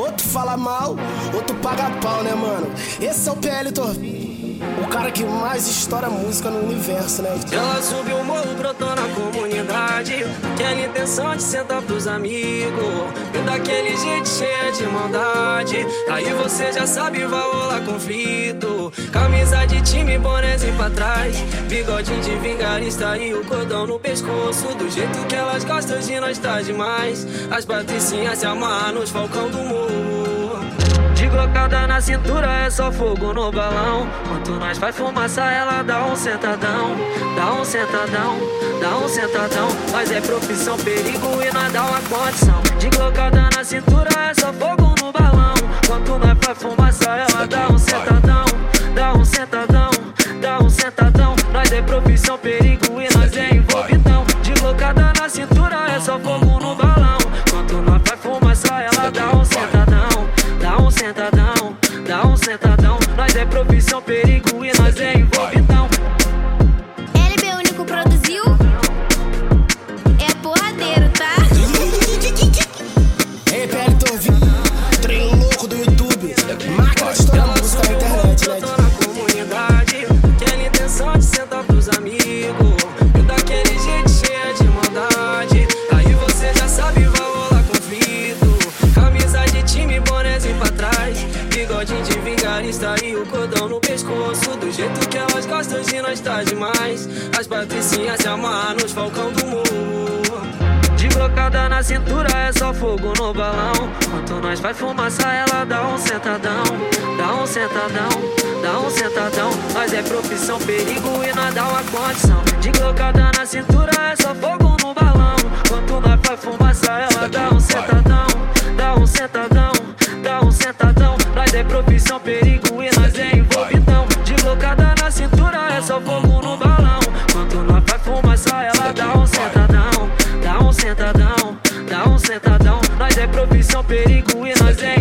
outro 0.00 0.26
fala 0.26 0.56
mal, 0.56 0.96
outro 1.34 1.54
paga 1.56 1.90
pau, 2.00 2.22
né, 2.22 2.34
mano? 2.34 2.70
Esse 3.00 3.28
é 3.28 3.32
o 3.32 3.36
PL 3.36 3.70
Torvinho. 3.72 4.30
O 4.82 4.86
cara 4.88 5.10
que 5.10 5.24
mais 5.24 5.66
estoura 5.66 6.10
música 6.10 6.50
no 6.50 6.68
universo, 6.68 7.22
né? 7.22 7.30
Ela 7.50 7.80
subiu 7.80 8.16
o 8.16 8.24
morro, 8.24 8.54
brotou 8.58 8.94
na 8.94 9.08
comunidade. 9.14 10.24
Aquela 10.54 10.86
intenção 10.86 11.34
de 11.34 11.42
sentar 11.42 11.80
pros 11.82 12.06
amigos. 12.06 13.10
E 13.34 13.38
daquele 13.38 13.96
jeito 13.96 14.28
cheia 14.28 14.70
de 14.72 14.84
maldade. 14.84 15.86
Aí 16.10 16.32
você 16.34 16.72
já 16.72 16.86
sabe, 16.86 17.24
vai 17.24 17.40
rolar 17.40 17.80
conflito. 17.84 18.92
Camisa 19.10 19.66
de 19.66 19.80
time, 19.80 20.18
bonézinho 20.18 20.76
pra 20.76 20.90
trás. 20.90 21.36
Bigodinho 21.68 22.20
de 22.20 22.36
vingarista 22.36 23.16
e 23.16 23.32
o 23.32 23.44
cordão 23.44 23.86
no 23.86 23.98
pescoço. 23.98 24.74
Do 24.74 24.90
jeito 24.90 25.26
que 25.26 25.34
elas 25.34 25.64
gostam 25.64 25.98
de 26.00 26.20
nós 26.20 26.38
tá 26.38 26.60
demais. 26.60 27.26
As 27.50 27.64
patricinhas 27.64 28.38
se 28.38 28.46
amarram 28.46 29.00
nos 29.00 29.10
falcão 29.10 29.48
do 29.50 29.58
morro. 29.58 29.89
De 31.30 31.36
glocada 31.36 31.86
na 31.86 32.00
cintura 32.00 32.48
é 32.66 32.68
só 32.68 32.90
fogo 32.90 33.32
no 33.32 33.52
balão. 33.52 34.08
Quanto 34.26 34.50
nós 34.54 34.76
faz 34.78 34.96
fumaça, 34.96 35.42
ela 35.42 35.80
dá 35.80 36.04
um 36.04 36.16
sentadão. 36.16 36.96
Dá 37.36 37.52
um 37.52 37.64
sentadão, 37.64 38.36
dá 38.80 38.96
um 38.96 39.08
sentadão. 39.08 39.68
Nós 39.92 40.10
é 40.10 40.20
profissão, 40.20 40.76
perigo 40.78 41.40
e 41.40 41.54
nós 41.54 41.72
dá 41.72 41.84
uma 41.84 42.00
condição. 42.00 42.60
De 42.80 42.88
glocada 42.90 43.48
na 43.54 43.62
cintura 43.62 44.10
é 44.28 44.34
só 44.34 44.52
fogo 44.52 44.92
no 45.00 45.12
balão. 45.12 45.54
Quanto 45.86 46.18
nós 46.18 46.36
faz 46.42 46.58
fumaça, 46.58 47.10
ela 47.10 47.46
dá 47.46 47.68
um 47.68 47.78
sentadão. 47.78 48.44
Dá 48.92 49.12
um 49.12 49.24
sentadão, 49.24 49.90
dá 50.40 50.58
um 50.58 50.68
sentadão. 50.68 51.36
Nós 51.52 51.70
é 51.70 51.80
profissão, 51.80 52.38
perigo 52.38 53.00
e 53.00 53.16
nós 53.16 53.36
é 53.36 53.54
envolvidão. 53.54 54.26
De 54.42 54.52
glocada 54.54 55.12
na 55.16 55.28
cintura 55.28 55.76
é 55.94 56.00
só 56.00 56.18
fogo 56.18 56.58
no 56.58 56.74
balão. 56.74 57.18
Quanto 57.48 57.76
nós 57.82 58.02
faz 58.04 58.20
fumaça, 58.20 58.74
ela 58.80 59.10
dá 59.12 59.30
um 59.30 59.39
profissão, 63.64 64.00
perigo 64.00 64.64
e 64.64 64.72
nós 64.80 64.98
é 64.98 65.18
envolvidão. 65.18 65.88
LB 67.14 67.56
Único 67.56 67.84
produziu. 67.84 68.42
É 70.18 70.34
porradeiro, 70.42 71.10
tá? 71.10 71.36
Ei, 73.52 73.66
PL 73.66 73.94
Torvinho, 73.96 74.40
trem 75.02 75.34
louco 75.34 75.66
do 75.66 75.76
YouTube. 75.76 76.34
Máquina 76.74 77.12
de 77.12 77.18
estourar 77.20 77.48
música 77.48 77.82
na 77.84 77.92
internet, 77.92 78.48
né? 78.48 78.60
Na 78.60 79.06
comunidade, 79.06 80.06
aquela 80.36 80.66
intenção 80.66 81.12
de 81.12 81.24
sentar 81.24 81.64
pros 81.64 81.88
amigos. 81.90 82.76
E 83.18 83.22
daquele 83.22 83.78
jeito 83.78 84.10
cheia 84.10 84.54
de 84.54 84.64
maldade. 84.64 85.68
Aí 85.92 86.14
você 86.14 86.52
já 86.54 86.66
sabe, 86.66 87.04
vai 87.04 87.20
rolar 87.20 87.64
conflito. 87.64 88.94
Camisa 88.94 89.44
de 89.46 89.62
time, 89.64 90.00
bonézinho 90.00 90.56
pra 90.56 90.70
trás. 90.70 91.18
Bigodinho 91.50 92.02
de 92.04 92.19
vingarista 92.60 92.94
e 93.02 93.16
o 93.16 93.26
cordão 93.26 93.68
no 93.68 93.80
pescoço. 93.80 94.56
Do 94.56 94.70
jeito 94.70 95.08
que 95.08 95.16
elas 95.16 95.46
gostam 95.46 95.80
de 95.80 96.00
nós 96.02 96.20
tá 96.20 96.42
demais. 96.42 97.08
As 97.38 97.46
patricinhas 97.46 98.18
se 98.20 98.28
amarram 98.28 98.76
nos 98.82 98.92
falcão 98.92 99.32
do 99.32 99.46
morro. 99.46 99.64
De 100.96 101.08
glocada 101.08 101.68
na 101.68 101.82
cintura 101.82 102.28
é 102.30 102.52
só 102.52 102.74
fogo 102.74 103.12
no 103.18 103.32
balão. 103.32 103.72
Quanto 104.10 104.34
nós 104.34 104.60
faz 104.60 104.78
fumaça, 104.78 105.22
ela 105.22 105.64
dá 105.64 105.88
um 105.88 105.96
sentadão. 105.96 106.62
Dá 107.16 107.34
um 107.34 107.46
sentadão, 107.46 108.08
dá 108.62 108.80
um 108.80 108.90
sentadão. 108.90 109.50
Nós 109.74 109.92
é 109.92 110.02
profissão, 110.02 110.58
perigo 110.58 111.24
e 111.24 111.34
nós 111.34 111.54
dá 111.54 111.66
uma 111.66 111.82
condição. 111.84 112.42
De 112.60 112.70
glocada 112.70 113.30
na 113.36 113.46
cintura 113.46 113.89
perigo 122.20 122.82
e 122.82 122.90
nós 122.98 123.18
é 123.18 123.36
envolvidão. 123.36 124.06
De 124.24 124.34
glocada 124.42 124.94
na 125.00 125.10
cintura 125.10 125.74
é 125.76 125.80
só 125.80 126.00
fogo 126.00 126.40
no 126.42 126.56
balão. 126.56 127.00
Quanto 127.32 127.56
nós 127.56 127.82
faz 127.86 128.02
fumaça, 128.02 128.62
ela 128.62 128.92
dá 128.92 129.18
um 129.18 129.26
sentadão. 129.26 130.10
Dá 130.42 130.58
um 130.58 130.72
sentadão, 130.72 131.58
dá 131.88 132.08
um 132.08 132.18
sentadão. 132.18 132.80
Nós 132.98 133.16
é 133.16 133.26
profissão, 133.26 133.84
perigo 133.84 134.46
e 134.46 134.54
nós 134.62 134.82
é. 134.82 134.99